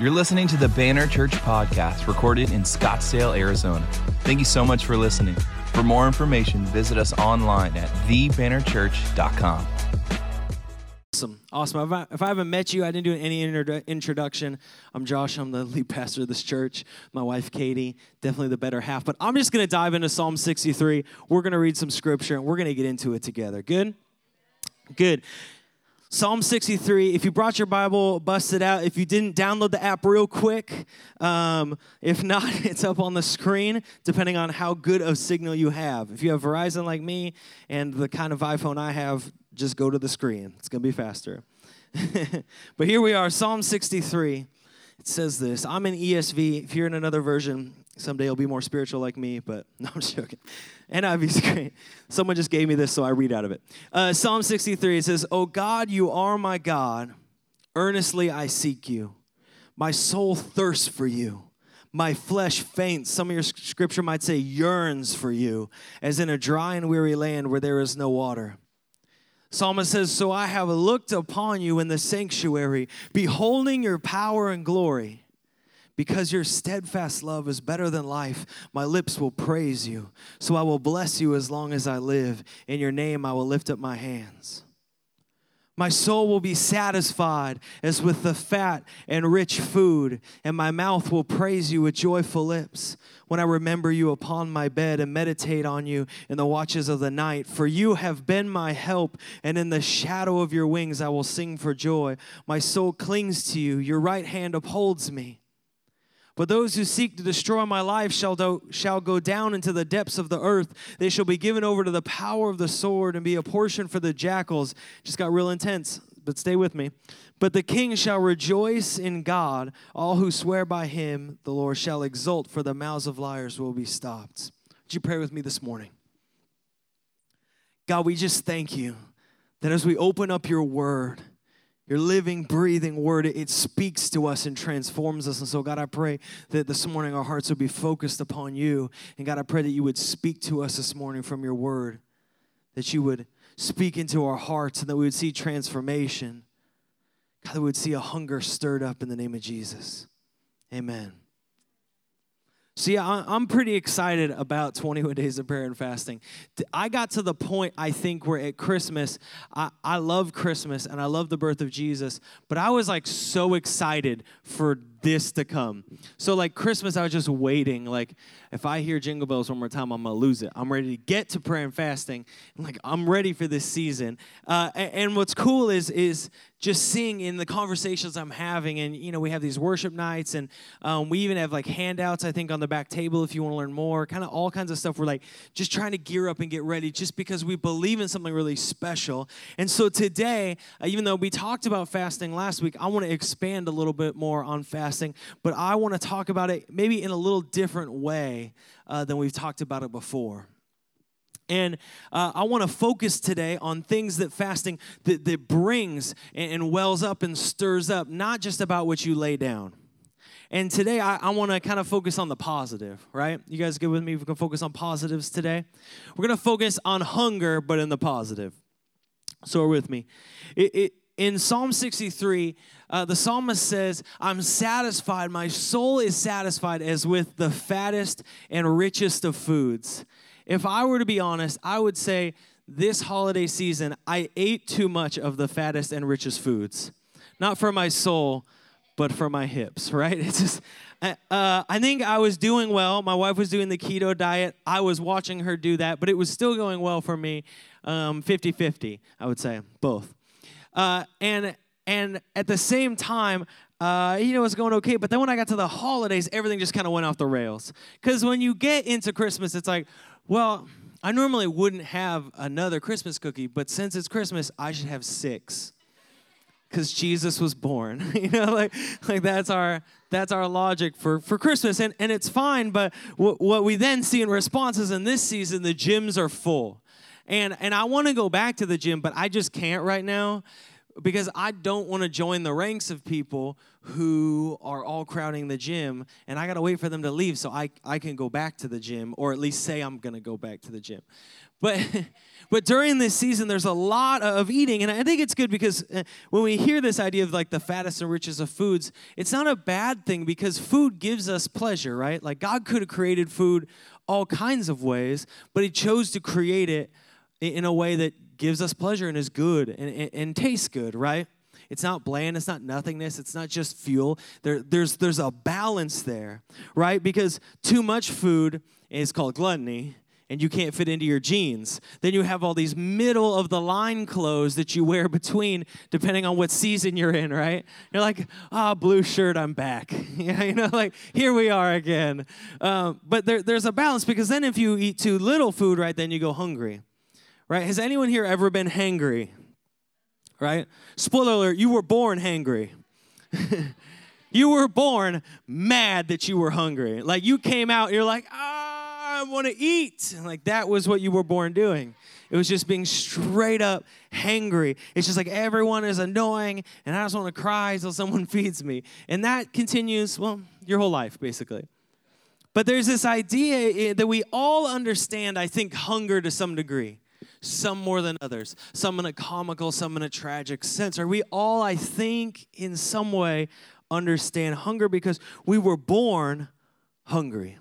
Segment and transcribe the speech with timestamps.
[0.00, 3.84] You're listening to the Banner Church podcast recorded in Scottsdale, Arizona.
[4.22, 5.34] Thank you so much for listening.
[5.72, 9.66] For more information, visit us online at thebannerchurch.com.
[11.12, 11.40] Awesome.
[11.50, 11.80] Awesome.
[11.80, 14.60] If I, if I haven't met you, I didn't do any introdu- introduction.
[14.94, 15.36] I'm Josh.
[15.36, 16.84] I'm the lead pastor of this church.
[17.12, 19.04] My wife, Katie, definitely the better half.
[19.04, 21.04] But I'm just going to dive into Psalm 63.
[21.28, 23.62] We're going to read some scripture and we're going to get into it together.
[23.62, 23.94] Good?
[24.94, 25.22] Good.
[26.10, 28.82] Psalm 63, if you brought your Bible, bust it out.
[28.82, 30.86] If you didn't, download the app real quick.
[31.20, 35.68] Um, if not, it's up on the screen, depending on how good of signal you
[35.68, 36.10] have.
[36.10, 37.34] If you have Verizon like me
[37.68, 40.54] and the kind of iPhone I have, just go to the screen.
[40.58, 41.42] It's going to be faster.
[42.78, 44.46] but here we are, Psalm 63.
[44.98, 45.66] It says this.
[45.66, 46.64] I'm in ESV.
[46.64, 50.00] If you're in another version, someday you'll be more spiritual like me, but no, I'm
[50.00, 50.38] joking.
[50.90, 51.72] NIV's great.
[52.08, 53.60] Someone just gave me this, so I read out of it.
[53.92, 57.12] Uh, Psalm 63, it says, Oh God, you are my God.
[57.76, 59.14] Earnestly I seek you.
[59.76, 61.44] My soul thirsts for you.
[61.92, 63.10] My flesh faints.
[63.10, 65.70] Some of your scripture might say yearns for you,
[66.02, 68.58] as in a dry and weary land where there is no water.
[69.50, 74.64] Psalmist says, So I have looked upon you in the sanctuary, beholding your power and
[74.64, 75.24] glory.
[75.98, 80.10] Because your steadfast love is better than life, my lips will praise you.
[80.38, 82.44] So I will bless you as long as I live.
[82.68, 84.62] In your name I will lift up my hands.
[85.76, 91.10] My soul will be satisfied as with the fat and rich food, and my mouth
[91.10, 95.66] will praise you with joyful lips when I remember you upon my bed and meditate
[95.66, 97.48] on you in the watches of the night.
[97.48, 101.24] For you have been my help, and in the shadow of your wings I will
[101.24, 102.16] sing for joy.
[102.46, 105.40] My soul clings to you, your right hand upholds me.
[106.38, 109.84] But those who seek to destroy my life shall, do, shall go down into the
[109.84, 110.72] depths of the earth.
[111.00, 113.88] They shall be given over to the power of the sword and be a portion
[113.88, 114.72] for the jackals.
[115.02, 116.92] Just got real intense, but stay with me.
[117.40, 119.72] But the king shall rejoice in God.
[119.96, 123.72] All who swear by him, the Lord shall exult, for the mouths of liars will
[123.72, 124.52] be stopped.
[124.84, 125.90] Would you pray with me this morning?
[127.88, 128.94] God, we just thank you
[129.60, 131.20] that as we open up your word,
[131.88, 135.38] your living, breathing word, it speaks to us and transforms us.
[135.38, 136.18] And so, God, I pray
[136.50, 138.90] that this morning our hearts would be focused upon you.
[139.16, 142.00] And God, I pray that you would speak to us this morning from your word,
[142.74, 143.26] that you would
[143.56, 146.44] speak into our hearts and that we would see transformation.
[147.44, 150.06] God, that we would see a hunger stirred up in the name of Jesus.
[150.72, 151.12] Amen.
[152.86, 156.20] Yeah, I'm pretty excited about 21 days of prayer and fasting.
[156.72, 159.18] I got to the point, I think, where at Christmas,
[159.54, 163.06] I, I love Christmas and I love the birth of Jesus, but I was like
[163.06, 165.84] so excited for this to come.
[166.16, 167.84] So, like Christmas, I was just waiting.
[167.84, 168.14] Like,
[168.52, 170.50] if I hear jingle bells one more time, I'm gonna lose it.
[170.54, 172.24] I'm ready to get to prayer and fasting.
[172.56, 174.18] And like, I'm ready for this season.
[174.46, 178.96] Uh, and, and what's cool is is just seeing in the conversations I'm having, and
[178.96, 180.48] you know, we have these worship nights, and
[180.82, 183.52] um, we even have like handouts, I think, on the back table if you want
[183.52, 184.98] to learn more, kind of all kinds of stuff.
[184.98, 185.22] We're like
[185.54, 188.56] just trying to gear up and get ready just because we believe in something really
[188.56, 189.28] special.
[189.56, 193.12] And so today, uh, even though we talked about fasting last week, I want to
[193.12, 194.87] expand a little bit more on fasting,
[195.42, 198.54] but I want to talk about it maybe in a little different way
[198.86, 200.48] uh, than we've talked about it before.
[201.48, 201.78] And
[202.12, 206.70] uh, I want to focus today on things that fasting that, that brings and, and,
[206.70, 209.72] wells up and stirs up, not just about what you lay down.
[210.50, 213.40] And today I, I want to kind of focus on the positive, right?
[213.46, 214.16] You guys good with me?
[214.16, 215.64] We can focus on positives today.
[216.16, 218.54] We're going to focus on hunger, but in the positive.
[219.44, 220.06] So, with me.
[220.56, 222.56] It, it, in Psalm 63,
[222.88, 228.78] uh, the psalmist says, I'm satisfied, my soul is satisfied as with the fattest and
[228.78, 230.06] richest of foods.
[230.46, 232.34] If I were to be honest, I would say
[232.66, 236.92] this holiday season, I ate too much of the fattest and richest foods.
[237.40, 238.46] Not for my soul,
[238.96, 240.18] but for my hips, right?
[240.18, 240.62] It's just,
[241.02, 243.02] uh, uh, I think I was doing well.
[243.02, 244.54] My wife was doing the keto diet.
[244.64, 247.42] I was watching her do that, but it was still going well for me.
[247.82, 250.14] Um, 50 50, I would say, both.
[250.78, 251.56] Uh, and,
[251.88, 253.44] and at the same time,
[253.80, 254.96] uh, you know, it's going okay.
[254.96, 257.26] But then when I got to the holidays, everything just kind of went off the
[257.26, 257.72] rails.
[258.00, 259.88] Because when you get into Christmas, it's like,
[260.28, 260.68] well,
[261.02, 265.72] I normally wouldn't have another Christmas cookie, but since it's Christmas, I should have six.
[266.70, 268.04] Because Jesus was born.
[268.14, 268.72] you know, like,
[269.08, 271.80] like that's our that's our logic for, for Christmas.
[271.80, 275.22] And, and it's fine, but w- what we then see in response is in this
[275.22, 276.82] season, the gyms are full.
[277.28, 280.04] And, and I want to go back to the gym, but I just can't right
[280.04, 280.42] now
[281.02, 285.56] because I don't want to join the ranks of people who are all crowding the
[285.56, 288.28] gym and I got to wait for them to leave so I, I can go
[288.28, 290.80] back to the gym or at least say I'm going to go back to the
[290.80, 291.02] gym.
[291.60, 291.80] But
[292.50, 295.84] but during this season, there's a lot of eating, and I think it's good because
[295.92, 299.32] uh, when we hear this idea of like the fattest and richest of foods, it's
[299.32, 302.22] not a bad thing because food gives us pleasure, right?
[302.22, 303.68] Like God could have created food
[304.06, 306.90] all kinds of ways, but He chose to create it
[307.40, 310.94] in a way that gives us pleasure and is good and, and, and tastes good,
[310.94, 311.26] right?
[311.70, 314.18] It's not bland, it's not nothingness, it's not just fuel.
[314.42, 316.42] There, there's, there's a balance there,
[316.74, 317.02] right?
[317.02, 319.96] Because too much food is called gluttony,
[320.30, 321.80] and you can't fit into your jeans.
[322.00, 326.26] Then you have all these middle of the line clothes that you wear between, depending
[326.26, 327.64] on what season you're in, right?
[327.92, 329.92] You're like, ah, oh, blue shirt, I'm back.
[330.16, 332.26] yeah, you know, like here we are again.
[332.60, 335.96] Um, but there, there's a balance because then if you eat too little food, right,
[335.96, 336.82] then you go hungry,
[337.48, 337.62] right?
[337.62, 339.30] Has anyone here ever been hangry?
[340.40, 340.66] Right?
[340.96, 342.70] Spoiler alert, you were born hangry.
[344.30, 347.02] you were born mad that you were hungry.
[347.02, 348.68] Like you came out, you're like, ah
[349.18, 350.14] I want to eat.
[350.22, 351.96] Like that was what you were born doing.
[352.30, 354.76] It was just being straight up hangry.
[354.94, 358.62] It's just like everyone is annoying and I just want to cry until someone feeds
[358.62, 358.84] me.
[359.08, 361.66] And that continues, well, your whole life, basically.
[362.54, 367.00] But there's this idea that we all understand, I think, hunger to some degree.
[367.40, 370.98] Some more than others, some in a comical, some in a tragic sense.
[370.98, 373.48] Are we all, I think, in some way
[373.90, 376.48] understand hunger because we were born
[377.06, 377.58] hungry?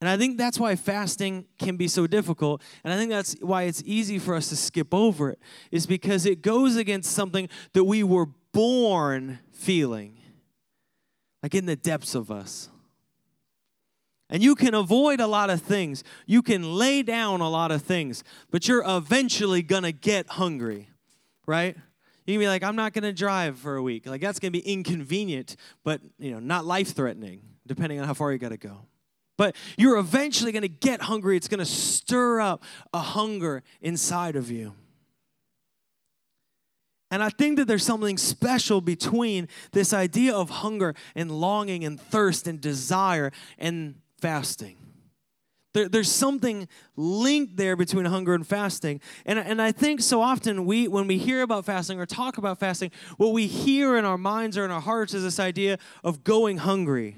[0.00, 2.62] And I think that's why fasting can be so difficult.
[2.84, 5.40] And I think that's why it's easy for us to skip over it,
[5.72, 10.18] is because it goes against something that we were born feeling,
[11.42, 12.68] like in the depths of us.
[14.30, 17.82] And you can avoid a lot of things, you can lay down a lot of
[17.82, 20.90] things, but you're eventually gonna get hungry,
[21.46, 21.76] right?
[22.26, 24.06] You can be like, I'm not gonna drive for a week.
[24.06, 28.32] Like, that's gonna be inconvenient, but you know, not life threatening, depending on how far
[28.32, 28.86] you gotta go.
[29.38, 31.36] But you're eventually to get hungry.
[31.36, 34.74] It's to stir up a hunger inside of you.
[37.10, 41.98] And I think that there's something special between this idea of hunger and longing and
[41.98, 44.76] thirst and desire and fasting.
[45.74, 46.66] There, there's something
[46.96, 49.00] linked there between hunger and fasting.
[49.26, 52.58] And, and I think so often we, when we hear about fasting or talk about
[52.58, 56.24] fasting, what we hear in our minds or in our hearts is this idea of
[56.24, 57.16] going hungry,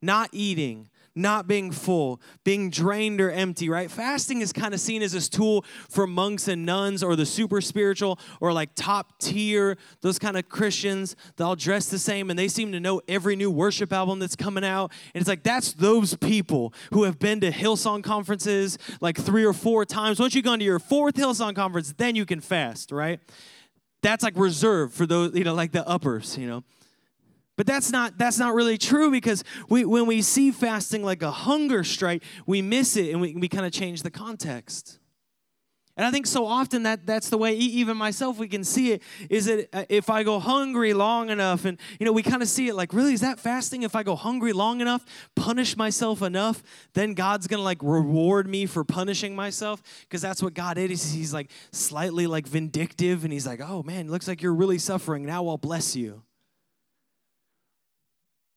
[0.00, 3.90] not eating, not being full, being drained or empty, right?
[3.90, 7.60] Fasting is kind of seen as this tool for monks and nuns or the super
[7.60, 11.16] spiritual or like top tier, those kind of Christians.
[11.36, 14.36] They all dress the same and they seem to know every new worship album that's
[14.36, 14.92] coming out.
[15.14, 19.52] And it's like that's those people who have been to Hillsong conferences like three or
[19.52, 20.18] four times.
[20.18, 23.20] Once you've gone to your fourth Hillsong conference, then you can fast, right?
[24.02, 26.64] That's like reserved for those, you know, like the uppers, you know.
[27.56, 31.30] But that's not that's not really true because we when we see fasting like a
[31.30, 34.98] hunger strike, we miss it and we, we kind of change the context.
[35.94, 39.02] And I think so often that that's the way even myself we can see it
[39.28, 42.48] is that uh, if I go hungry long enough and you know we kind of
[42.48, 45.04] see it like really is that fasting if I go hungry long enough
[45.36, 46.62] punish myself enough
[46.94, 51.12] then God's going to like reward me for punishing myself because that's what God is
[51.12, 55.26] he's like slightly like vindictive and he's like oh man looks like you're really suffering
[55.26, 56.22] now I'll bless you.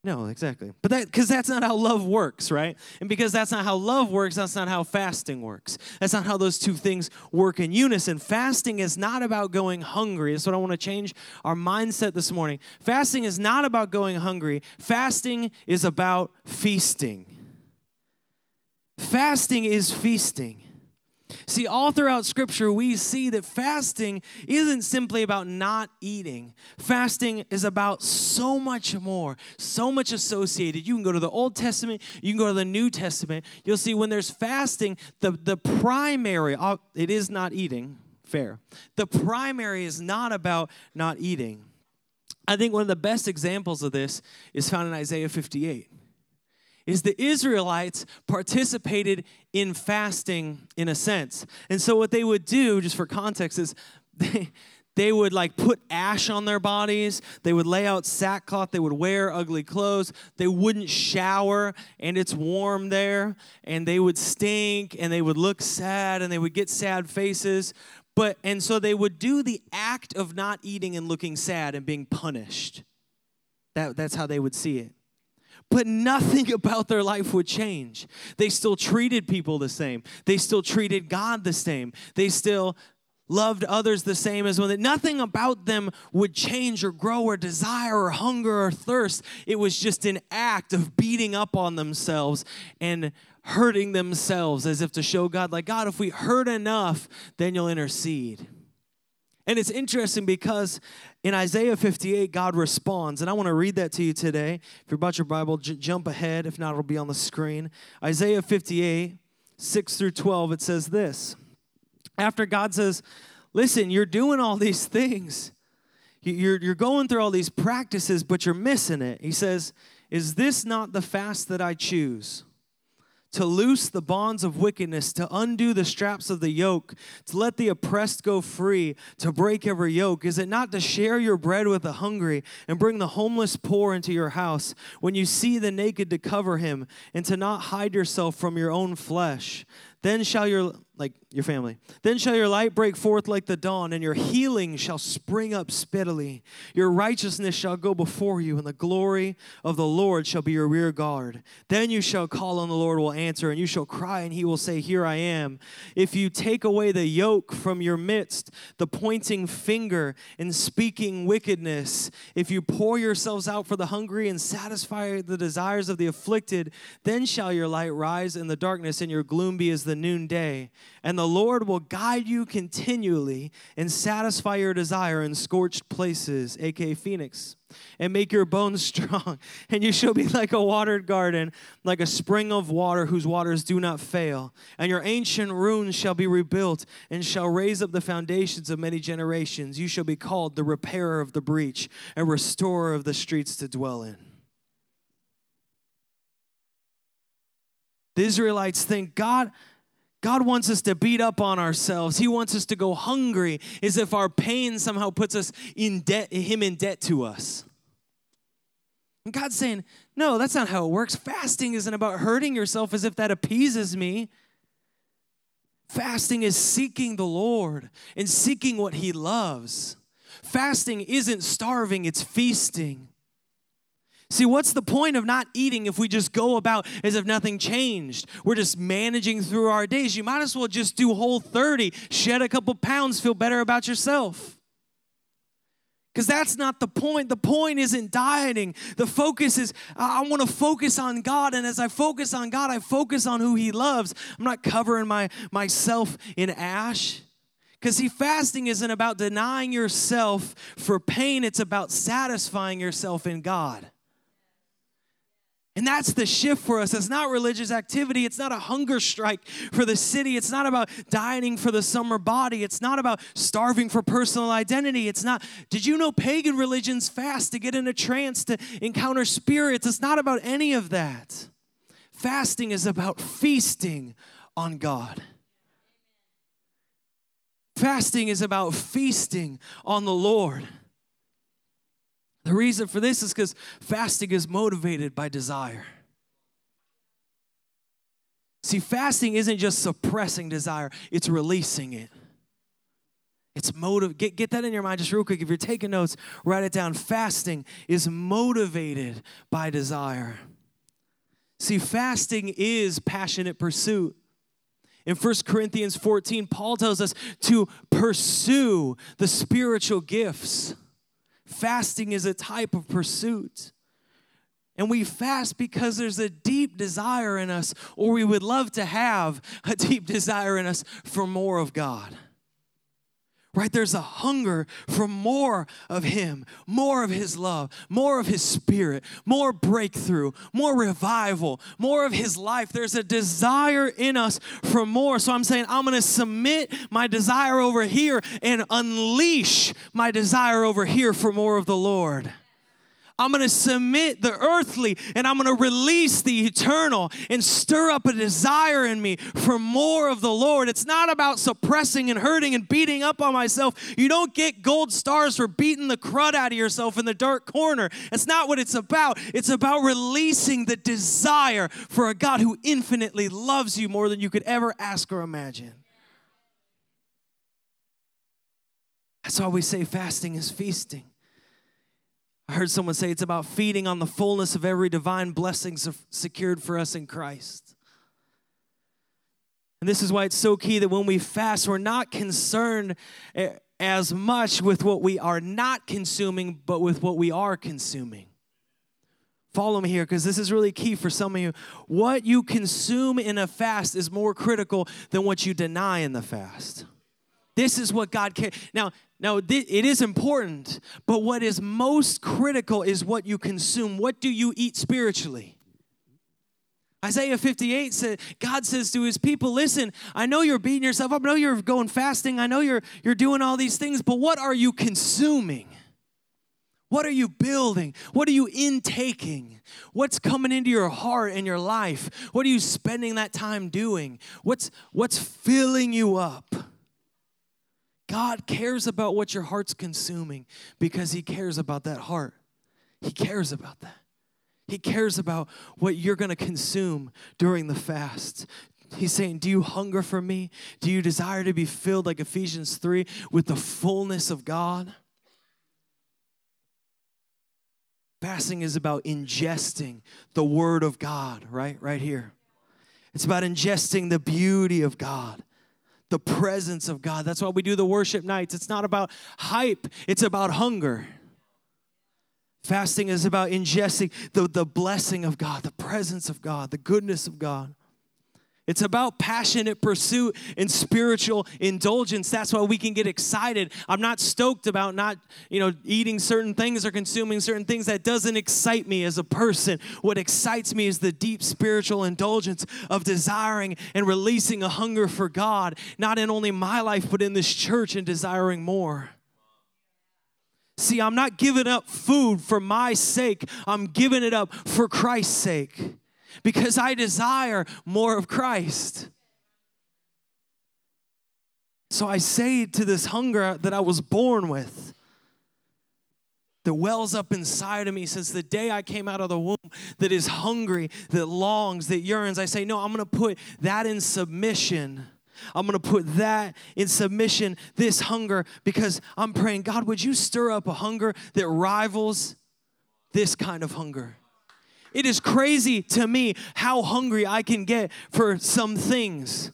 [0.05, 0.71] No, exactly.
[0.83, 2.77] But that because that's not how love works, right?
[2.99, 5.79] And because that's not how love works, that's not how fasting works.
[5.99, 8.19] That's not how those two things work in unison.
[8.19, 10.33] Fasting is not about going hungry.
[10.33, 12.59] That's what I want to change our mindset this morning.
[12.81, 14.61] Fasting is not about going hungry.
[14.77, 17.25] Fasting is about feasting.
[18.99, 20.64] Fasting is feasting.
[21.47, 26.53] See, all throughout Scripture, we see that fasting isn't simply about not eating.
[26.77, 30.85] Fasting is about so much more, so much associated.
[30.85, 33.45] You can go to the Old Testament, you can go to the New Testament.
[33.63, 38.59] You'll see when there's fasting, the, the primary, uh, it is not eating, fair.
[38.95, 41.65] The primary is not about not eating.
[42.47, 44.21] I think one of the best examples of this
[44.53, 45.89] is found in Isaiah 58
[46.85, 49.23] is the Israelites participated
[49.53, 51.45] in fasting in a sense.
[51.69, 53.73] And so what they would do, just for context, is
[54.17, 54.51] they,
[54.95, 57.21] they would like put ash on their bodies.
[57.43, 58.71] They would lay out sackcloth.
[58.71, 60.13] They would wear ugly clothes.
[60.37, 63.35] They wouldn't shower, and it's warm there.
[63.63, 67.73] And they would stink, and they would look sad, and they would get sad faces.
[68.15, 71.85] But and so they would do the act of not eating and looking sad and
[71.85, 72.83] being punished.
[73.73, 74.94] That, that's how they would see it
[75.69, 78.07] but nothing about their life would change.
[78.37, 80.03] They still treated people the same.
[80.25, 81.93] They still treated God the same.
[82.15, 82.75] They still
[83.27, 87.37] loved others the same as when they, nothing about them would change or grow or
[87.37, 89.23] desire or hunger or thirst.
[89.47, 92.45] It was just an act of beating up on themselves
[92.79, 93.11] and
[93.43, 97.07] hurting themselves as if to show God, like, God, if we hurt enough,
[97.37, 98.47] then you'll intercede.
[99.47, 100.79] And it's interesting because
[101.23, 103.21] in Isaiah 58, God responds.
[103.21, 104.55] And I want to read that to you today.
[104.55, 106.47] If you're about your Bible, j- jump ahead.
[106.47, 107.69] If not, it'll be on the screen.
[108.03, 109.17] Isaiah 58,
[109.57, 111.35] 6 through 12, it says this.
[112.17, 113.03] After God says,
[113.53, 115.53] Listen, you're doing all these things,
[116.21, 119.21] you're, you're going through all these practices, but you're missing it.
[119.21, 119.71] He says,
[120.09, 122.43] Is this not the fast that I choose?
[123.35, 127.57] To loose the bonds of wickedness, to undo the straps of the yoke, to let
[127.57, 130.23] the oppressed go free, to break every yoke?
[130.23, 133.93] Is it not to share your bread with the hungry and bring the homeless poor
[133.93, 134.73] into your house?
[135.01, 138.71] When you see the naked, to cover him and to not hide yourself from your
[138.71, 139.65] own flesh?
[140.01, 141.77] Then shall your like your family.
[142.01, 145.69] Then shall your light break forth like the dawn, and your healing shall spring up
[145.71, 146.43] speedily.
[146.73, 150.67] Your righteousness shall go before you, and the glory of the Lord shall be your
[150.67, 151.43] rear guard.
[151.67, 154.45] Then you shall call on the Lord will answer, and you shall cry, and he
[154.45, 155.59] will say, Here I am.
[155.95, 162.11] If you take away the yoke from your midst, the pointing finger and speaking wickedness,
[162.35, 166.71] if you pour yourselves out for the hungry and satisfy the desires of the afflicted,
[167.03, 170.69] then shall your light rise in the darkness, and your gloom be as the noonday
[171.03, 176.93] and the Lord will guide you continually and satisfy your desire in scorched places, aka
[176.93, 177.55] Phoenix,
[177.99, 179.37] and make your bones strong.
[179.69, 181.51] And you shall be like a watered garden,
[181.83, 184.53] like a spring of water whose waters do not fail.
[184.77, 188.99] And your ancient ruins shall be rebuilt and shall raise up the foundations of many
[188.99, 189.79] generations.
[189.79, 193.67] You shall be called the repairer of the breach and restorer of the streets to
[193.67, 194.17] dwell in.
[198.15, 199.51] The Israelites think, God,
[200.25, 202.17] God wants us to beat up on ourselves.
[202.17, 206.33] He wants us to go hungry as if our pain somehow puts us in debt,
[206.33, 207.63] him in debt to us.
[209.23, 209.83] And God's saying,
[210.15, 211.15] no, that's not how it works.
[211.15, 214.29] Fasting isn't about hurting yourself as if that appeases me.
[215.89, 219.95] Fasting is seeking the Lord and seeking what He loves.
[220.41, 223.09] Fasting isn't starving, it's feasting.
[224.31, 227.59] See, what's the point of not eating if we just go about as if nothing
[227.59, 228.27] changed?
[228.43, 230.17] We're just managing through our days.
[230.17, 233.87] You might as well just do whole 30, shed a couple pounds, feel better about
[233.87, 234.57] yourself.
[236.13, 237.27] Because that's not the point.
[237.27, 238.73] The point isn't dieting.
[238.95, 241.53] The focus is, I want to focus on God.
[241.53, 244.15] And as I focus on God, I focus on who He loves.
[244.39, 247.21] I'm not covering my, myself in ash.
[247.73, 253.91] Because see, fasting isn't about denying yourself for pain, it's about satisfying yourself in God.
[255.77, 256.93] And that's the shift for us.
[256.93, 258.23] It's not religious activity.
[258.25, 260.37] It's not a hunger strike for the city.
[260.37, 262.63] It's not about dieting for the summer body.
[262.63, 265.09] It's not about starving for personal identity.
[265.09, 269.25] It's not, did you know pagan religions fast to get in a trance, to encounter
[269.25, 269.85] spirits?
[269.85, 271.49] It's not about any of that.
[272.13, 274.15] Fasting is about feasting
[274.55, 275.21] on God.
[277.75, 280.65] Fasting is about feasting on the Lord.
[282.45, 285.83] The reason for this is because fasting is motivated by desire.
[288.63, 292.09] See, fasting isn't just suppressing desire, it's releasing it.
[293.55, 294.17] It's motive.
[294.17, 295.41] Get, get that in your mind just real quick.
[295.41, 296.93] If you're taking notes, write it down.
[296.93, 300.35] Fasting is motivated by desire.
[301.59, 304.15] See, fasting is passionate pursuit.
[305.05, 310.75] In 1 Corinthians 14, Paul tells us to pursue the spiritual gifts.
[311.45, 313.71] Fasting is a type of pursuit.
[314.77, 318.85] And we fast because there's a deep desire in us, or we would love to
[318.85, 322.17] have a deep desire in us for more of God
[323.55, 323.71] right?
[323.71, 329.03] There's a hunger for more of Him, more of His love, more of His Spirit,
[329.25, 332.69] more breakthrough, more revival, more of His life.
[332.69, 335.19] There's a desire in us for more.
[335.19, 340.63] So I'm saying, I'm going to submit my desire over here and unleash my desire
[340.63, 342.31] over here for more of the Lord.
[343.17, 347.91] I'm going to submit the earthly and I'm going to release the eternal and stir
[347.91, 350.67] up a desire in me for more of the Lord.
[350.67, 353.95] It's not about suppressing and hurting and beating up on myself.
[353.97, 357.51] You don't get gold stars for beating the crud out of yourself in the dark
[357.51, 357.89] corner.
[358.11, 359.17] That's not what it's about.
[359.33, 364.29] It's about releasing the desire for a God who infinitely loves you more than you
[364.29, 365.73] could ever ask or imagine.
[369.23, 371.03] That's why we say fasting is feasting.
[372.47, 375.77] I heard someone say it's about feeding on the fullness of every divine blessing
[376.09, 377.75] secured for us in Christ.
[379.81, 382.95] And this is why it's so key that when we fast, we're not concerned
[383.33, 388.27] eh, as much with what we are not consuming, but with what we are consuming.
[389.53, 391.53] Follow me here because this is really key for some of you.
[391.87, 396.21] What you consume in a fast is more critical than what you deny in the
[396.21, 396.85] fast.
[397.55, 398.53] This is what God cares.
[398.73, 403.97] Now, now th- it is important, but what is most critical is what you consume.
[403.97, 405.57] What do you eat spiritually?
[407.05, 411.21] Isaiah 58 said, God says to his people, listen, I know you're beating yourself up.
[411.23, 412.39] I know you're going fasting.
[412.39, 415.67] I know you're, you're doing all these things, but what are you consuming?
[416.89, 417.93] What are you building?
[418.13, 419.61] What are you intaking?
[419.93, 422.29] What's coming into your heart and your life?
[422.31, 424.17] What are you spending that time doing?
[424.43, 426.55] What's, what's filling you up?
[428.15, 430.45] God cares about what your heart's consuming
[430.79, 432.33] because He cares about that heart.
[433.01, 433.97] He cares about that.
[434.69, 438.45] He cares about what you're going to consume during the fast.
[438.95, 440.49] He's saying, Do you hunger for me?
[440.79, 444.95] Do you desire to be filled, like Ephesians 3, with the fullness of God?
[448.21, 449.99] Fasting is about ingesting
[450.35, 451.75] the Word of God, right?
[451.81, 452.31] Right here.
[453.13, 455.43] It's about ingesting the beauty of God
[456.09, 457.25] the presence of God.
[457.25, 458.53] That's why we do the worship nights.
[458.53, 461.07] It's not about hype, it's about hunger.
[462.63, 467.27] Fasting is about ingesting the, the blessing of God, the presence of God, the goodness
[467.27, 467.75] of God.
[468.67, 472.31] It's about passionate pursuit and spiritual indulgence.
[472.31, 473.71] That's why we can get excited.
[473.87, 475.19] I'm not stoked about not,
[475.49, 477.85] you know, eating certain things or consuming certain things.
[477.85, 479.79] That doesn't excite me as a person.
[480.01, 485.29] What excites me is the deep spiritual indulgence of desiring and releasing a hunger for
[485.29, 489.11] God, not in only my life, but in this church and desiring more.
[490.77, 493.47] See, I'm not giving up food for my sake.
[493.67, 495.97] I'm giving it up for Christ's sake
[496.43, 499.09] because I desire more of Christ.
[501.89, 504.93] So I say to this hunger that I was born with,
[506.65, 509.57] that wells up inside of me since the day I came out of the womb,
[509.99, 512.39] that is hungry, that longs, that yearns.
[512.39, 515.05] I say, no, I'm gonna put that in submission.
[515.53, 520.51] I'm gonna put that in submission, this hunger, because I'm praying, God, would you stir
[520.51, 522.35] up a hunger that rivals
[523.13, 524.17] this kind of hunger?
[524.95, 529.51] It is crazy to me how hungry I can get for some things,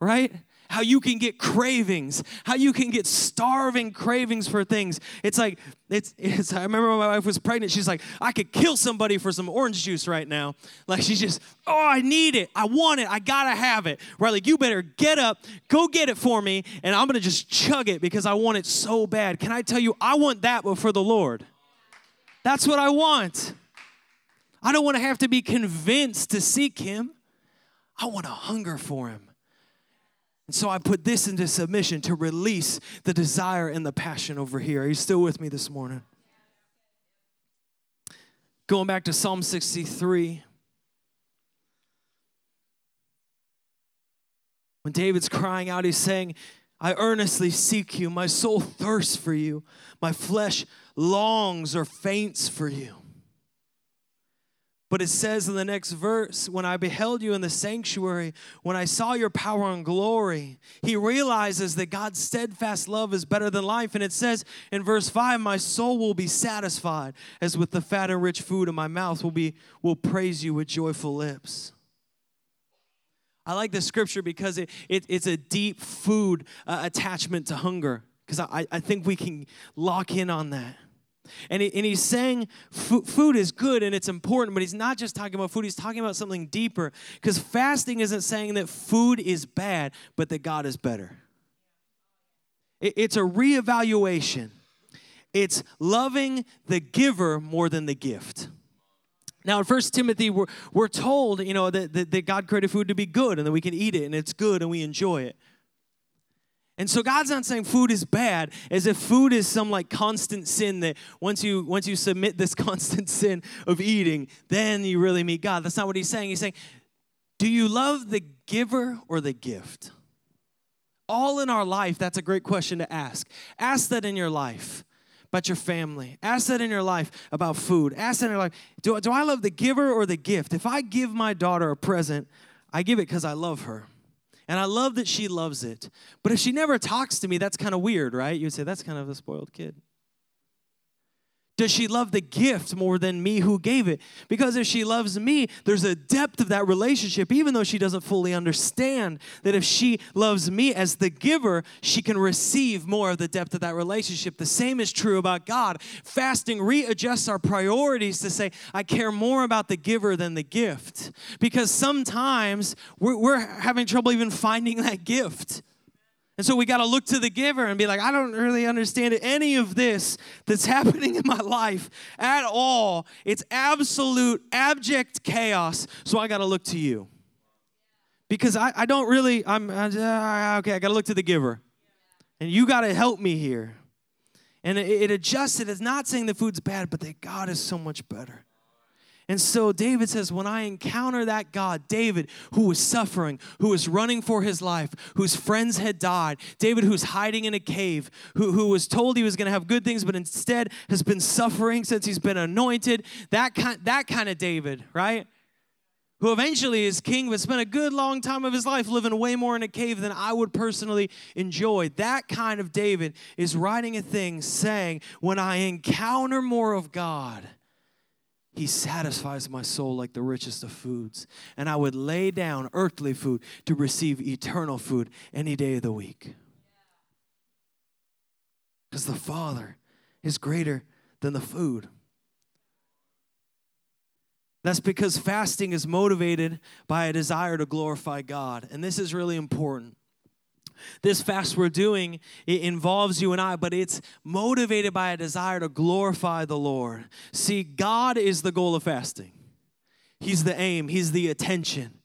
[0.00, 0.32] right?
[0.70, 4.98] How you can get cravings, how you can get starving cravings for things.
[5.22, 5.58] It's like,
[5.90, 9.18] it's, it's, I remember when my wife was pregnant, she's like, I could kill somebody
[9.18, 10.54] for some orange juice right now.
[10.86, 12.48] Like, she's just, oh, I need it.
[12.56, 13.10] I want it.
[13.10, 14.00] I gotta have it.
[14.18, 14.32] Right?
[14.32, 17.90] Like, you better get up, go get it for me, and I'm gonna just chug
[17.90, 19.40] it because I want it so bad.
[19.40, 21.44] Can I tell you, I want that, but for the Lord.
[22.44, 23.52] That's what I want.
[24.62, 27.12] I don't want to have to be convinced to seek Him.
[27.98, 29.30] I want to hunger for Him.
[30.46, 34.58] And so I put this into submission to release the desire and the passion over
[34.58, 34.82] here.
[34.82, 36.02] Are you still with me this morning?
[38.66, 40.42] Going back to Psalm 63.
[44.82, 46.34] When David's crying out, he's saying,
[46.80, 48.10] I earnestly seek you.
[48.10, 49.62] My soul thirsts for you.
[50.00, 50.64] My flesh
[50.96, 52.99] longs or faints for you.
[54.90, 58.74] But it says in the next verse, when I beheld you in the sanctuary, when
[58.74, 63.62] I saw your power and glory, he realizes that God's steadfast love is better than
[63.62, 63.94] life.
[63.94, 68.10] And it says in verse 5, my soul will be satisfied as with the fat
[68.10, 71.72] and rich food, and my mouth will be will praise you with joyful lips.
[73.46, 78.02] I like this scripture because it, it it's a deep food uh, attachment to hunger.
[78.26, 80.76] Because I, I think we can lock in on that.
[81.48, 85.14] And, he, and he's saying food is good and it's important, but he's not just
[85.14, 86.92] talking about food, he's talking about something deeper.
[87.14, 91.18] Because fasting isn't saying that food is bad, but that God is better.
[92.80, 94.50] It, it's a reevaluation,
[95.32, 98.48] it's loving the giver more than the gift.
[99.44, 102.88] Now, in First Timothy, we're, we're told, you know, that, that, that God created food
[102.88, 105.22] to be good and that we can eat it and it's good and we enjoy
[105.22, 105.36] it.
[106.80, 110.48] And so God's not saying food is bad as if food is some like constant
[110.48, 115.22] sin that once you once you submit this constant sin of eating, then you really
[115.22, 115.62] meet God.
[115.62, 116.30] That's not what he's saying.
[116.30, 116.54] He's saying,
[117.38, 119.90] "Do you love the giver or the gift?"
[121.06, 123.28] All in our life, that's a great question to ask.
[123.58, 124.82] Ask that in your life
[125.26, 126.16] about your family.
[126.22, 127.92] Ask that in your life about food.
[127.92, 128.52] Ask that in your life.
[128.80, 130.54] Do, do I love the giver or the gift?
[130.54, 132.26] If I give my daughter a present,
[132.72, 133.89] I give it because I love her.
[134.50, 135.88] And I love that she loves it.
[136.24, 138.38] But if she never talks to me, that's kind of weird, right?
[138.38, 139.76] You'd say, that's kind of a spoiled kid.
[141.60, 144.00] Does she love the gift more than me who gave it?
[144.28, 148.00] Because if she loves me, there's a depth of that relationship, even though she doesn't
[148.00, 153.18] fully understand that if she loves me as the giver, she can receive more of
[153.18, 154.38] the depth of that relationship.
[154.38, 155.82] The same is true about God.
[155.82, 161.12] Fasting readjusts our priorities to say, I care more about the giver than the gift.
[161.40, 165.60] Because sometimes we're, we're having trouble even finding that gift.
[166.40, 168.64] And so we got to look to the giver and be like, I don't really
[168.64, 173.06] understand any of this that's happening in my life at all.
[173.26, 175.86] It's absolute, abject chaos.
[176.02, 177.08] So I got to look to you.
[178.30, 181.60] Because I, I don't really, I'm, uh, okay, I got to look to the giver.
[182.40, 183.76] And you got to help me here.
[184.64, 185.60] And it, it adjusts.
[185.60, 188.46] It's not saying the food's bad, but that God is so much better.
[189.30, 193.86] And so David says, when I encounter that God, David, who was suffering, who was
[193.86, 198.50] running for his life, whose friends had died, David, who's hiding in a cave, who,
[198.50, 201.84] who was told he was going to have good things, but instead has been suffering
[201.84, 205.28] since he's been anointed, that kind, that kind of David, right?
[206.18, 209.36] Who eventually is king, but spent a good long time of his life living way
[209.36, 211.90] more in a cave than I would personally enjoy.
[211.90, 217.46] That kind of David is writing a thing saying, When I encounter more of God,
[218.52, 221.26] he satisfies my soul like the richest of foods.
[221.56, 225.92] And I would lay down earthly food to receive eternal food any day of the
[225.92, 226.34] week.
[228.90, 229.76] Because the Father
[230.22, 230.82] is greater
[231.20, 231.88] than the food.
[234.62, 238.68] That's because fasting is motivated by a desire to glorify God.
[238.70, 239.96] And this is really important.
[241.02, 245.60] This fast we're doing it involves you and I, but it's motivated by a desire
[245.60, 247.06] to glorify the Lord.
[247.32, 249.32] See, God is the goal of fasting.
[250.20, 252.00] He's the aim, he's the attention.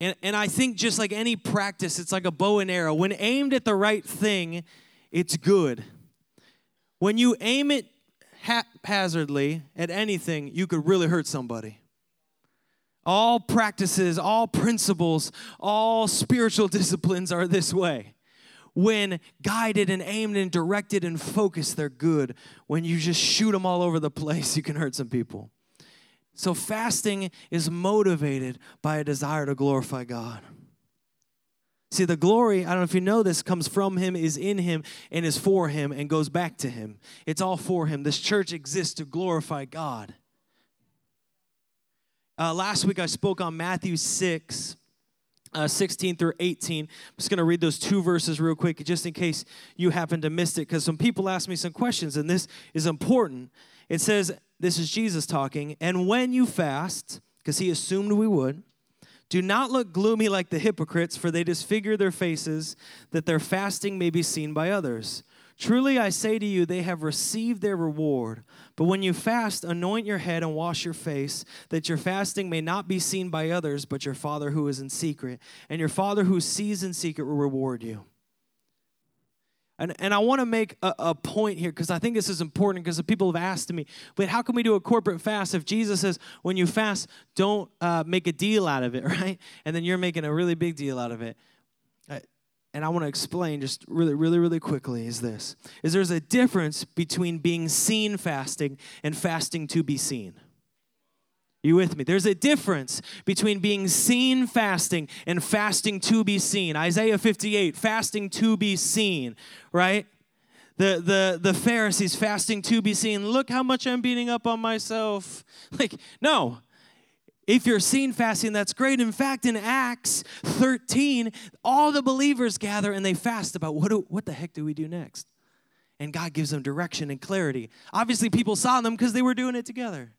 [0.00, 2.92] And, and I think just like any practice, it's like a bow and arrow.
[2.92, 4.64] When aimed at the right thing,
[5.12, 5.84] it's good.
[6.98, 7.86] When you aim it
[8.42, 11.81] haphazardly at anything, you could really hurt somebody.
[13.04, 18.14] All practices, all principles, all spiritual disciplines are this way.
[18.74, 22.34] When guided and aimed and directed and focused, they're good.
[22.66, 25.50] When you just shoot them all over the place, you can hurt some people.
[26.34, 30.40] So, fasting is motivated by a desire to glorify God.
[31.90, 34.56] See, the glory, I don't know if you know this, comes from Him, is in
[34.56, 36.98] Him, and is for Him, and goes back to Him.
[37.26, 38.02] It's all for Him.
[38.02, 40.14] This church exists to glorify God.
[42.38, 44.76] Uh, last week I spoke on Matthew 6.
[45.54, 46.86] Uh, 16 through 18.
[46.86, 49.44] I'm just going to read those two verses real quick, just in case
[49.76, 52.86] you happen to miss it, because some people ask me some questions, and this is
[52.86, 53.50] important.
[53.90, 58.62] It says, This is Jesus talking, and when you fast, because he assumed we would,
[59.28, 62.74] do not look gloomy like the hypocrites, for they disfigure their faces,
[63.10, 65.22] that their fasting may be seen by others.
[65.58, 68.42] Truly I say to you, they have received their reward.
[68.76, 72.60] But when you fast, anoint your head and wash your face, that your fasting may
[72.60, 75.40] not be seen by others, but your Father who is in secret.
[75.68, 78.04] And your Father who sees in secret will reward you.
[79.78, 82.40] And, and I want to make a, a point here because I think this is
[82.40, 85.64] important because people have asked me, but how can we do a corporate fast if
[85.64, 89.38] Jesus says, when you fast, don't uh, make a deal out of it, right?
[89.64, 91.36] And then you're making a really big deal out of it
[92.74, 96.20] and I want to explain just really, really, really quickly is this is there's a
[96.20, 100.34] difference between being seen fasting and fasting to be seen.
[101.62, 102.02] You with me?
[102.02, 106.74] There's a difference between being seen fasting and fasting to be seen.
[106.74, 109.36] Isaiah 58, fasting to be seen,
[109.70, 110.06] right?
[110.78, 113.28] The, the, the Pharisees fasting to be seen.
[113.28, 115.44] Look how much I'm beating up on myself.
[115.78, 116.58] Like, no,
[117.46, 119.00] if you're seen fasting, that's great.
[119.00, 121.32] In fact, in Acts 13,
[121.64, 124.74] all the believers gather and they fast about what, do, what the heck do we
[124.74, 125.26] do next?
[125.98, 127.70] And God gives them direction and clarity.
[127.92, 130.12] Obviously, people saw them because they were doing it together.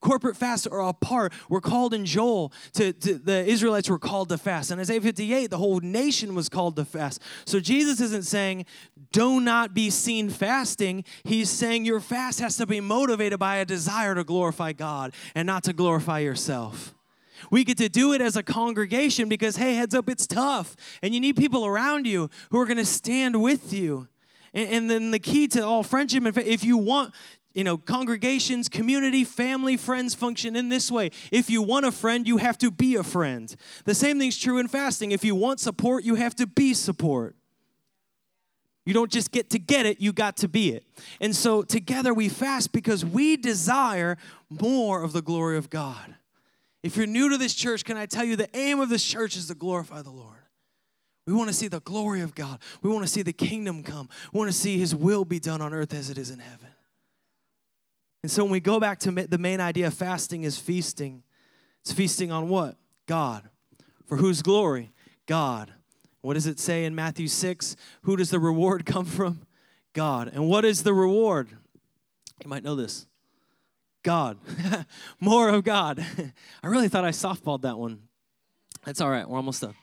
[0.00, 1.32] Corporate fasts are apart.
[1.48, 4.70] We're called in Joel to, to, the Israelites were called to fast.
[4.70, 7.20] In Isaiah 58, the whole nation was called to fast.
[7.44, 8.64] So Jesus isn't saying,
[9.12, 11.04] do not be seen fasting.
[11.24, 15.46] He's saying your fast has to be motivated by a desire to glorify God and
[15.46, 16.94] not to glorify yourself.
[17.50, 20.76] We get to do it as a congregation because, hey, heads up, it's tough.
[21.02, 24.08] And you need people around you who are going to stand with you.
[24.52, 27.14] And, and, then the key to all friendship, if you want
[27.52, 31.10] you know, congregations, community, family, friends function in this way.
[31.32, 33.54] If you want a friend, you have to be a friend.
[33.84, 35.12] The same thing's true in fasting.
[35.12, 37.34] If you want support, you have to be support.
[38.86, 40.84] You don't just get to get it, you got to be it.
[41.20, 44.16] And so together we fast because we desire
[44.48, 46.14] more of the glory of God.
[46.82, 49.36] If you're new to this church, can I tell you the aim of this church
[49.36, 50.38] is to glorify the Lord?
[51.26, 52.58] We want to see the glory of God.
[52.82, 54.08] We want to see the kingdom come.
[54.32, 56.69] We want to see his will be done on earth as it is in heaven.
[58.22, 61.22] And so when we go back to the main idea of fasting is feasting.
[61.80, 62.76] It's feasting on what?
[63.06, 63.48] God.
[64.06, 64.92] For whose glory?
[65.26, 65.72] God.
[66.20, 67.76] What does it say in Matthew 6?
[68.02, 69.42] Who does the reward come from?
[69.92, 70.30] God.
[70.32, 71.48] And what is the reward?
[72.42, 73.06] You might know this.
[74.02, 74.38] God.
[75.20, 76.04] More of God.
[76.62, 78.02] I really thought I softballed that one.
[78.84, 79.28] That's all right.
[79.28, 79.74] We're almost done.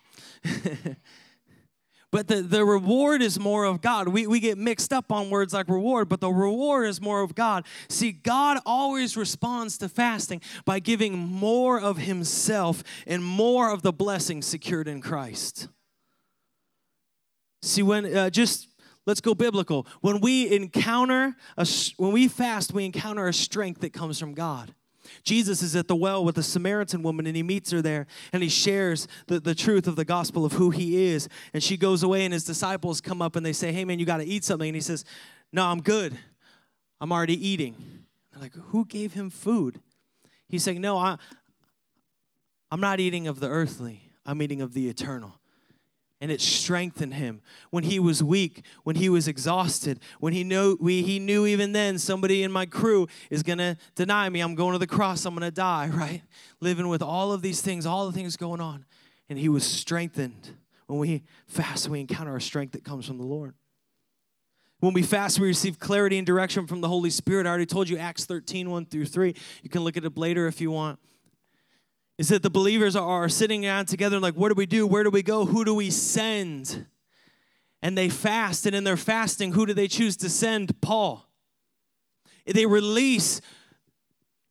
[2.11, 4.07] But the, the reward is more of God.
[4.07, 7.35] We, we get mixed up on words like reward, but the reward is more of
[7.35, 7.65] God.
[7.89, 13.91] See, God always responds to fasting by giving more of Himself and more of the
[13.91, 15.67] blessing secured in Christ.
[17.61, 18.69] See, when uh, just
[19.05, 19.85] let's go biblical.
[20.01, 21.67] When we encounter a,
[21.97, 24.73] when we fast, we encounter a strength that comes from God.
[25.23, 28.43] Jesus is at the well with a Samaritan woman and he meets her there and
[28.43, 31.27] he shares the, the truth of the gospel of who he is.
[31.53, 34.05] And she goes away and his disciples come up and they say, Hey man, you
[34.05, 34.69] got to eat something.
[34.69, 35.05] And he says,
[35.51, 36.17] No, I'm good.
[36.99, 37.75] I'm already eating.
[38.31, 39.79] They're like, Who gave him food?
[40.47, 41.17] He's saying, No, I,
[42.71, 45.39] I'm not eating of the earthly, I'm eating of the eternal
[46.19, 47.41] and it strengthened him.
[47.69, 51.71] When he was weak when he was exhausted when he knew we, he knew even
[51.71, 54.39] then somebody in my crew is going to deny me.
[54.39, 55.25] I'm going to the cross.
[55.25, 56.21] I'm going to die right?
[56.59, 58.85] Living with all of these things all the things going on.
[59.29, 60.55] And he was strengthened
[60.87, 63.53] when we fast we encounter a strength that comes from the lord.
[64.79, 67.47] When we fast, we receive clarity and direction from the Holy Spirit.
[67.47, 69.33] I already told you Acts 13, 1 through 3.
[69.63, 70.99] You can look at it up later if you want
[72.17, 74.87] is that the believers are sitting down together like, what do we do?
[74.87, 75.45] Where do we go?
[75.45, 76.87] Who do we send?
[77.81, 80.81] And they fast, and in their fasting, who do they choose to send?
[80.81, 81.27] Paul.
[82.45, 83.41] They release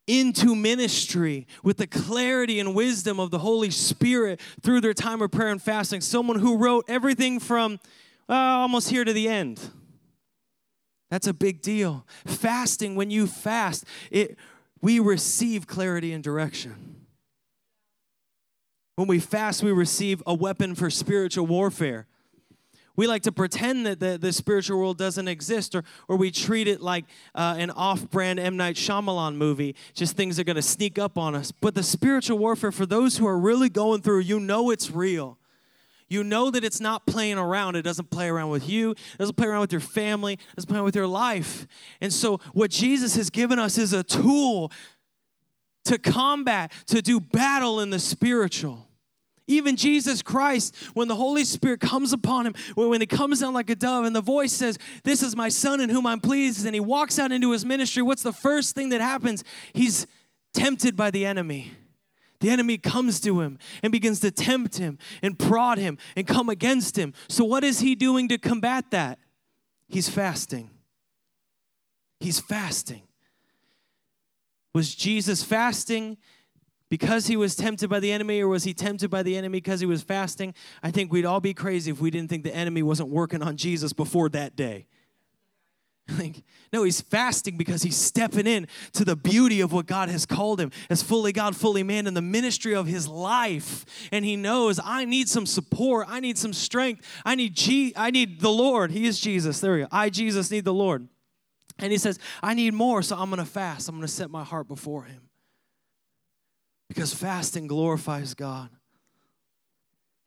[0.06, 5.32] into ministry with the clarity and wisdom of the Holy Spirit through their time of
[5.32, 6.00] prayer and fasting.
[6.00, 7.80] Someone who wrote everything from
[8.28, 9.60] uh, almost here to the end.
[11.10, 12.06] That's a big deal.
[12.26, 14.36] Fasting, when you fast, it
[14.80, 16.95] we receive clarity and direction.
[18.96, 22.06] When we fast, we receive a weapon for spiritual warfare.
[22.96, 26.66] We like to pretend that the, the spiritual world doesn't exist, or, or we treat
[26.66, 27.04] it like
[27.34, 28.56] uh, an off brand M.
[28.56, 31.52] Night Shyamalan movie, just things are going to sneak up on us.
[31.52, 35.36] But the spiritual warfare, for those who are really going through, you know it's real.
[36.08, 37.76] You know that it's not playing around.
[37.76, 38.92] It doesn't play around with you.
[38.92, 40.34] It doesn't play around with your family.
[40.34, 41.66] It doesn't play around with your life.
[42.00, 44.72] And so, what Jesus has given us is a tool
[45.84, 48.85] to combat, to do battle in the spiritual.
[49.48, 53.70] Even Jesus Christ, when the Holy Spirit comes upon him, when he comes down like
[53.70, 56.74] a dove and the voice says, This is my son in whom I'm pleased, and
[56.74, 59.44] he walks out into his ministry, what's the first thing that happens?
[59.72, 60.06] He's
[60.52, 61.72] tempted by the enemy.
[62.40, 66.48] The enemy comes to him and begins to tempt him and prod him and come
[66.48, 67.14] against him.
[67.28, 69.18] So, what is he doing to combat that?
[69.88, 70.70] He's fasting.
[72.20, 73.02] He's fasting.
[74.74, 76.18] Was Jesus fasting
[76.88, 79.80] because he was tempted by the enemy, or was he tempted by the enemy because
[79.80, 80.54] he was fasting?
[80.82, 83.56] I think we'd all be crazy if we didn't think the enemy wasn't working on
[83.56, 84.86] Jesus before that day.
[86.18, 90.24] Like, no, he's fasting because he's stepping in to the beauty of what God has
[90.24, 93.84] called him as fully God, fully man in the ministry of his life.
[94.12, 96.06] And he knows I need some support.
[96.08, 97.04] I need some strength.
[97.24, 98.92] I need G- I need the Lord.
[98.92, 99.58] He is Jesus.
[99.58, 99.88] There we go.
[99.90, 101.08] I, Jesus, need the Lord.
[101.80, 103.88] And he says, I need more, so I'm gonna fast.
[103.88, 105.25] I'm gonna set my heart before him
[106.88, 108.70] because fasting glorifies God.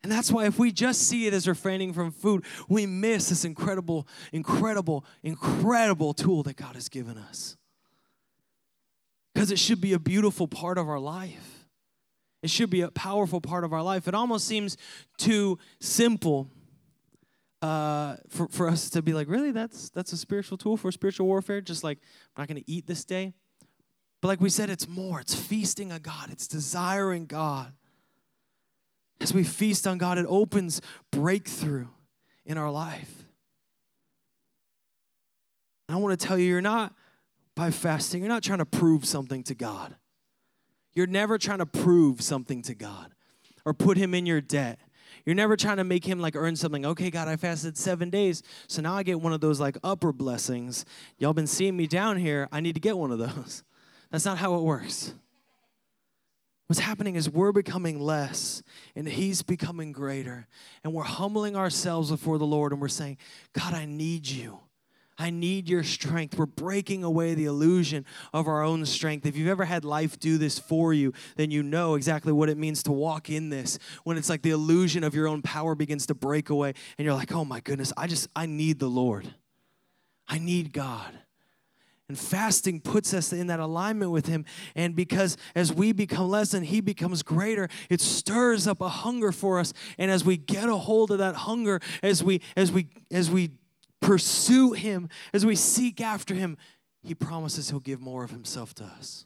[0.02, 3.44] And that's why if we just see it as refraining from food, we miss this
[3.44, 7.56] incredible, incredible, incredible tool that God has given us.
[9.34, 11.68] Because it should be a beautiful part of our life.
[12.42, 14.08] It should be a powerful part of our life.
[14.08, 14.78] It almost seems
[15.18, 16.50] too simple
[17.60, 21.26] uh, for, for us to be like, really, that's that's a spiritual tool for spiritual
[21.26, 21.60] warfare?
[21.60, 21.98] Just like,
[22.34, 23.34] I'm not gonna eat this day.
[24.20, 25.20] But like we said, it's more.
[25.20, 27.72] It's feasting on God, it's desiring God.
[29.20, 30.80] As we feast on God, it opens
[31.10, 31.88] breakthrough
[32.46, 33.24] in our life.
[35.88, 36.94] And I want to tell you, you're not,
[37.54, 39.94] by fasting, you're not trying to prove something to God.
[40.94, 43.12] You're never trying to prove something to God
[43.64, 44.78] or put Him in your debt.
[45.26, 46.86] You're never trying to make him like earn something.
[46.86, 50.12] Okay, God, I fasted seven days, so now I get one of those like upper
[50.12, 50.84] blessings.
[51.18, 52.48] Y'all been seeing me down here.
[52.50, 53.62] I need to get one of those.
[54.10, 55.14] That's not how it works.
[56.66, 58.62] What's happening is we're becoming less
[58.94, 60.46] and He's becoming greater.
[60.84, 63.18] And we're humbling ourselves before the Lord and we're saying,
[63.52, 64.60] God, I need you.
[65.20, 66.38] I need your strength.
[66.38, 69.26] We're breaking away the illusion of our own strength.
[69.26, 72.56] If you've ever had life do this for you, then you know exactly what it
[72.56, 73.78] means to walk in this.
[74.04, 77.14] When it's like the illusion of your own power begins to break away, and you're
[77.14, 79.34] like, oh my goodness, I just, I need the Lord.
[80.26, 81.12] I need God.
[82.10, 84.44] And fasting puts us in that alignment with Him.
[84.74, 89.30] And because as we become less and He becomes greater, it stirs up a hunger
[89.30, 89.72] for us.
[89.96, 93.52] And as we get a hold of that hunger, as we as we as we
[94.00, 96.56] pursue Him, as we seek after Him,
[97.04, 99.24] He promises He'll give more of Himself to us.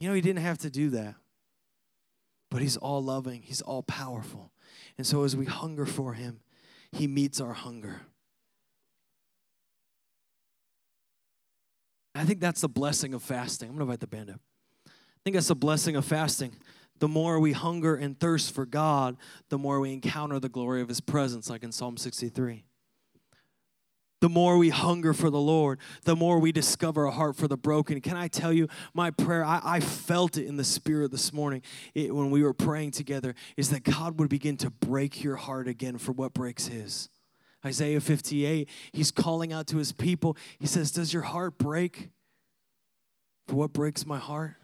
[0.00, 1.14] You know, He didn't have to do that,
[2.50, 4.50] but He's all loving, He's all powerful.
[4.98, 6.40] And so as we hunger for Him,
[6.90, 8.00] He meets our hunger.
[12.14, 13.68] I think that's the blessing of fasting.
[13.68, 14.40] I'm going to invite the band up.
[14.86, 14.90] I
[15.24, 16.52] think that's the blessing of fasting
[16.98, 19.16] the more we hunger and thirst for God,
[19.48, 22.64] the more we encounter the glory of His presence, like in Psalm 63.
[24.20, 27.58] The more we hunger for the Lord, the more we discover a heart for the
[27.58, 28.00] broken.
[28.00, 31.60] Can I tell you, my prayer, I, I felt it in the Spirit this morning
[31.94, 35.68] it, when we were praying together, is that God would begin to break your heart
[35.68, 37.10] again for what breaks His.
[37.64, 40.36] Isaiah 58, He's calling out to His people.
[40.58, 42.10] He says, Does your heart break
[43.46, 44.54] for what breaks my heart?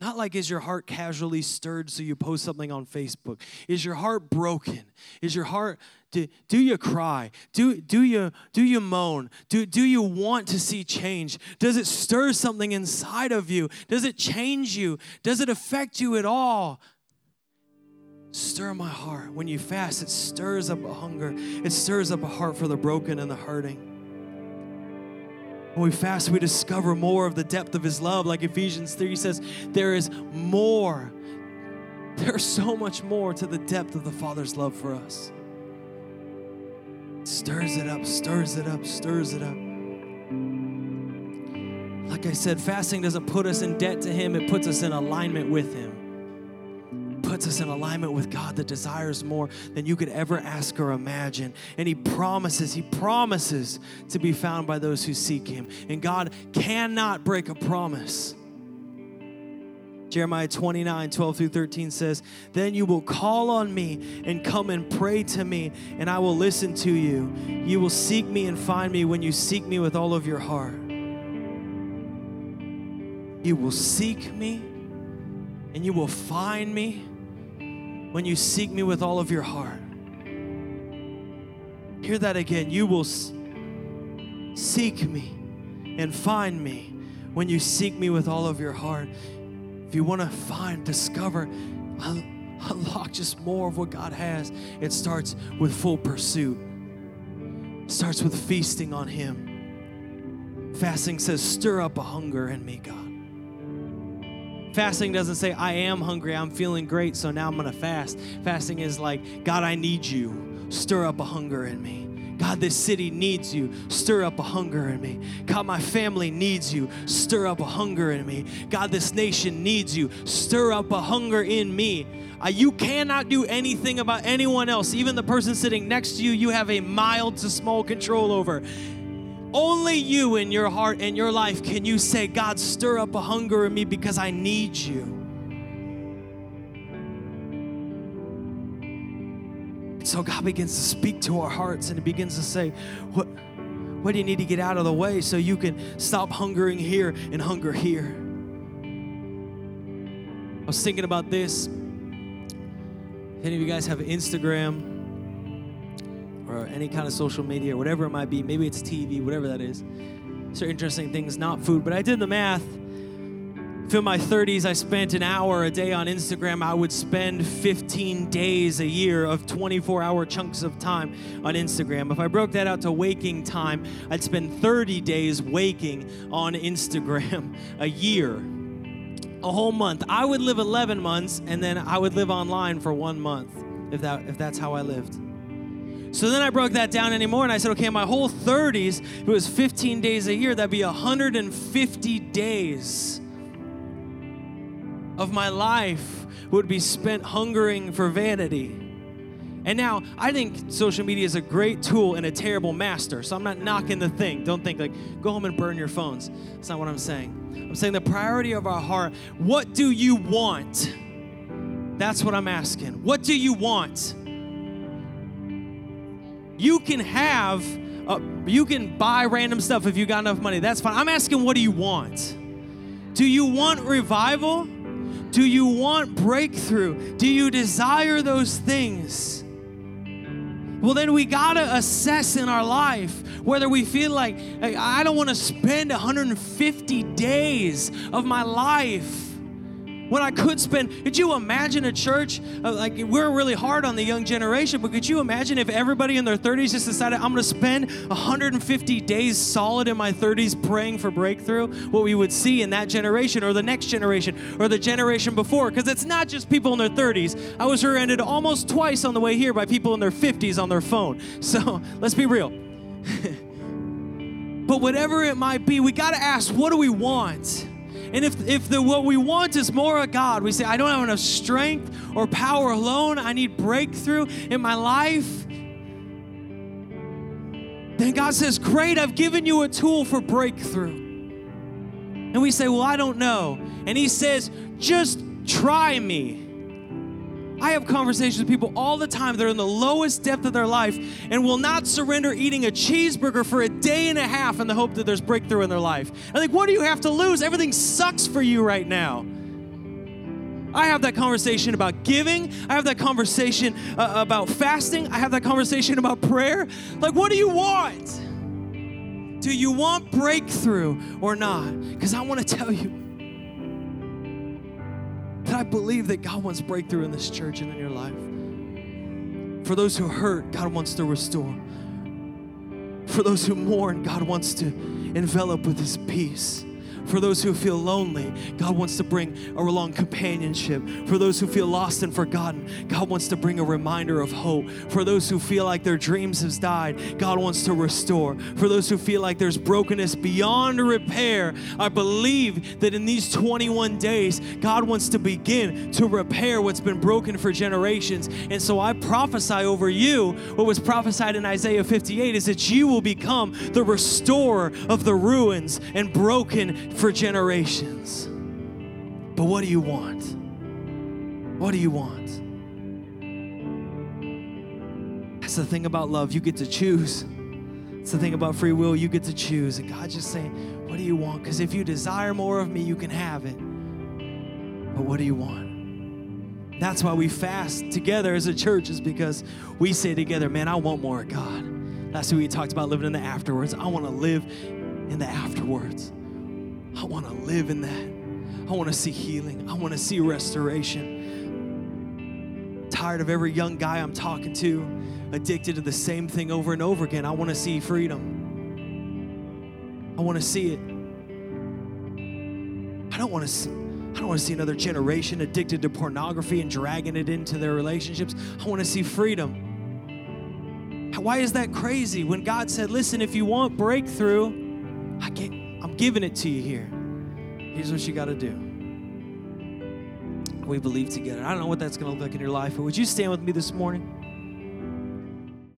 [0.00, 3.40] Not like is your heart casually stirred so you post something on Facebook.
[3.66, 4.84] Is your heart broken?
[5.20, 7.30] Is your heart do, do you cry?
[7.52, 9.28] Do, do you do you moan?
[9.50, 11.38] Do, do you want to see change?
[11.58, 13.68] Does it stir something inside of you?
[13.88, 14.98] Does it change you?
[15.22, 16.80] Does it affect you at all?
[18.30, 19.32] Stir my heart.
[19.32, 21.32] When you fast, it stirs up a hunger.
[21.36, 23.76] It stirs up a heart for the broken and the hurting.
[25.74, 28.26] When we fast, we discover more of the depth of His love.
[28.26, 31.10] Like Ephesians 3 says, there is more.
[32.16, 35.32] There's so much more to the depth of the Father's love for us.
[37.24, 39.56] Stirs it up, stirs it up, stirs it up.
[42.10, 44.92] Like I said, fasting doesn't put us in debt to Him, it puts us in
[44.92, 46.07] alignment with Him
[47.28, 50.92] puts us in alignment with God that desires more than you could ever ask or
[50.92, 51.52] imagine.
[51.76, 55.68] And He promises, He promises to be found by those who seek Him.
[55.90, 58.34] And God cannot break a promise.
[60.08, 62.22] Jeremiah 29, 12 through 13 says,
[62.54, 66.34] Then you will call on me and come and pray to me, and I will
[66.34, 67.30] listen to you.
[67.46, 70.38] You will seek me and find me when you seek me with all of your
[70.38, 70.80] heart.
[73.42, 74.62] You will seek me
[75.74, 77.04] and you will find me
[78.12, 79.80] when you seek me with all of your heart.
[82.02, 82.70] Hear that again.
[82.70, 83.04] You will
[84.54, 85.34] seek me
[85.98, 86.94] and find me
[87.34, 89.08] when you seek me with all of your heart.
[89.88, 91.48] If you want to find, discover,
[92.00, 96.58] unlock just more of what God has, it starts with full pursuit.
[97.84, 100.74] It starts with feasting on Him.
[100.76, 103.07] Fasting says, Stir up a hunger in me, God.
[104.78, 108.16] Fasting doesn't say, I am hungry, I'm feeling great, so now I'm gonna fast.
[108.44, 110.68] Fasting is like, God, I need you.
[110.68, 112.36] Stir up a hunger in me.
[112.38, 113.72] God, this city needs you.
[113.88, 115.18] Stir up a hunger in me.
[115.46, 116.88] God, my family needs you.
[117.06, 118.44] Stir up a hunger in me.
[118.70, 120.10] God, this nation needs you.
[120.24, 122.06] Stir up a hunger in me.
[122.40, 124.94] Uh, you cannot do anything about anyone else.
[124.94, 128.62] Even the person sitting next to you, you have a mild to small control over.
[129.52, 133.20] Only you in your heart and your life can you say, God, stir up a
[133.20, 135.18] hunger in me because I need you.
[140.08, 142.70] so God begins to speak to our hearts and He begins to say,
[143.12, 143.26] What,
[144.02, 146.78] what do you need to get out of the way so you can stop hungering
[146.78, 148.16] here and hunger here?
[150.62, 151.66] I was thinking about this.
[151.66, 154.97] If any of you guys have Instagram,
[156.58, 158.42] or any kind of social media or whatever it might be.
[158.42, 159.84] Maybe it's TV, whatever that is.
[160.52, 161.84] So interesting things, not food.
[161.84, 162.64] But I did the math.
[163.94, 168.28] In my 30s I spent an hour a day on Instagram, I would spend 15
[168.28, 172.12] days a year of 24 hour chunks of time on Instagram.
[172.12, 177.56] If I broke that out to waking time, I'd spend 30 days waking on Instagram
[177.78, 178.42] a year
[179.42, 180.04] a whole month.
[180.08, 183.50] I would live 11 months and then I would live online for one month
[183.92, 185.27] if that if that's how I lived.
[186.10, 189.26] So then I broke that down anymore and I said, okay, my whole 30s, it
[189.26, 193.20] was 15 days a year, that'd be 150 days
[195.18, 198.88] of my life would be spent hungering for vanity.
[199.64, 203.22] And now I think social media is a great tool and a terrible master.
[203.22, 204.44] So I'm not knocking the thing.
[204.44, 206.30] Don't think like go home and burn your phones.
[206.54, 207.66] That's not what I'm saying.
[207.68, 210.94] I'm saying the priority of our heart, what do you want?
[211.98, 213.02] That's what I'm asking.
[213.02, 214.14] What do you want?
[216.58, 217.64] You can have,
[218.08, 220.58] uh, you can buy random stuff if you got enough money.
[220.58, 220.94] That's fine.
[220.94, 222.36] I'm asking, what do you want?
[223.14, 224.64] Do you want revival?
[225.30, 227.16] Do you want breakthrough?
[227.16, 229.44] Do you desire those things?
[230.80, 235.34] Well, then we gotta assess in our life whether we feel like I don't wanna
[235.34, 239.27] spend 150 days of my life
[240.08, 241.04] when I could spend.
[241.04, 242.40] Could you imagine a church?
[242.64, 246.16] Uh, like, we're really hard on the young generation, but could you imagine if everybody
[246.16, 250.60] in their 30s just decided, I'm going to spend 150 days solid in my 30s
[250.66, 251.68] praying for breakthrough?
[251.90, 255.70] What we would see in that generation, or the next generation, or the generation before.
[255.70, 257.56] Because it's not just people in their 30s.
[257.58, 260.68] I was rear-ended almost twice on the way here by people in their 50s on
[260.68, 261.20] their phone.
[261.48, 262.50] So let's be real.
[264.66, 267.66] but whatever it might be, we got to ask, what do we want?
[268.12, 270.88] And if, if the, what we want is more of God, we say, I don't
[270.88, 275.46] have enough strength or power alone, I need breakthrough in my life.
[277.98, 280.94] Then God says, Great, I've given you a tool for breakthrough.
[280.94, 283.58] And we say, Well, I don't know.
[283.86, 286.47] And He says, Just try me.
[287.60, 290.52] I have conversations with people all the time that are in the lowest depth of
[290.52, 290.98] their life
[291.30, 294.74] and will not surrender eating a cheeseburger for a day and a half in the
[294.74, 296.10] hope that there's breakthrough in their life.
[296.34, 297.42] I think, what do you have to lose?
[297.42, 299.26] Everything sucks for you right now.
[300.74, 302.52] I have that conversation about giving.
[302.68, 305.08] I have that conversation uh, about fasting.
[305.08, 306.68] I have that conversation about prayer.
[307.00, 308.20] Like, what do you want?
[309.40, 311.80] Do you want breakthrough or not?
[311.90, 313.07] Because I want to tell you
[315.54, 319.66] I believe that God wants breakthrough in this church and in your life.
[319.66, 321.54] For those who hurt, God wants to restore.
[323.06, 326.64] For those who mourn, God wants to envelop with His peace.
[327.08, 330.82] For those who feel lonely, God wants to bring a long companionship.
[331.06, 334.70] For those who feel lost and forgotten, God wants to bring a reminder of hope.
[334.90, 338.38] For those who feel like their dreams have died, God wants to restore.
[338.56, 343.98] For those who feel like there's brokenness beyond repair, I believe that in these 21
[343.98, 348.28] days, God wants to begin to repair what's been broken for generations.
[348.50, 352.86] And so I prophesy over you what was prophesied in Isaiah 58 is that you
[352.86, 358.26] will become the restorer of the ruins and broken for generations.
[359.36, 360.36] But what do you want?
[361.60, 362.26] What do you want?
[365.40, 366.32] That's the thing about love.
[366.32, 367.24] You get to choose.
[368.00, 368.96] It's the thing about free will.
[368.96, 369.78] You get to choose.
[369.78, 371.42] And God's just saying, What do you want?
[371.42, 373.56] Because if you desire more of me, you can have it.
[374.96, 376.80] But what do you want?
[376.80, 379.44] That's why we fast together as a church, is because
[379.78, 382.12] we say together, Man, I want more of God.
[382.12, 383.72] That's who we talked about living in the afterwards.
[383.72, 386.12] I want to live in the afterwards.
[386.98, 388.68] I want to live in that.
[388.68, 389.70] I want to see healing.
[389.70, 391.06] I want to see restoration.
[392.90, 394.84] Tired of every young guy I'm talking to
[395.32, 397.24] addicted to the same thing over and over again.
[397.24, 398.34] I want to see freedom.
[400.18, 400.80] I want to see it.
[403.14, 406.60] I don't want to see, I don't want to see another generation addicted to pornography
[406.60, 408.34] and dragging it into their relationships.
[408.60, 409.66] I want to see freedom.
[411.14, 412.24] Why is that crazy?
[412.24, 414.52] When God said, "Listen, if you want breakthrough,
[415.20, 415.52] I get
[415.82, 416.90] I'm giving it to you here.
[417.58, 418.64] Here's what you got to do.
[420.66, 421.44] We believe together.
[421.44, 423.04] I don't know what that's going to look like in your life, but would you
[423.04, 424.17] stand with me this morning?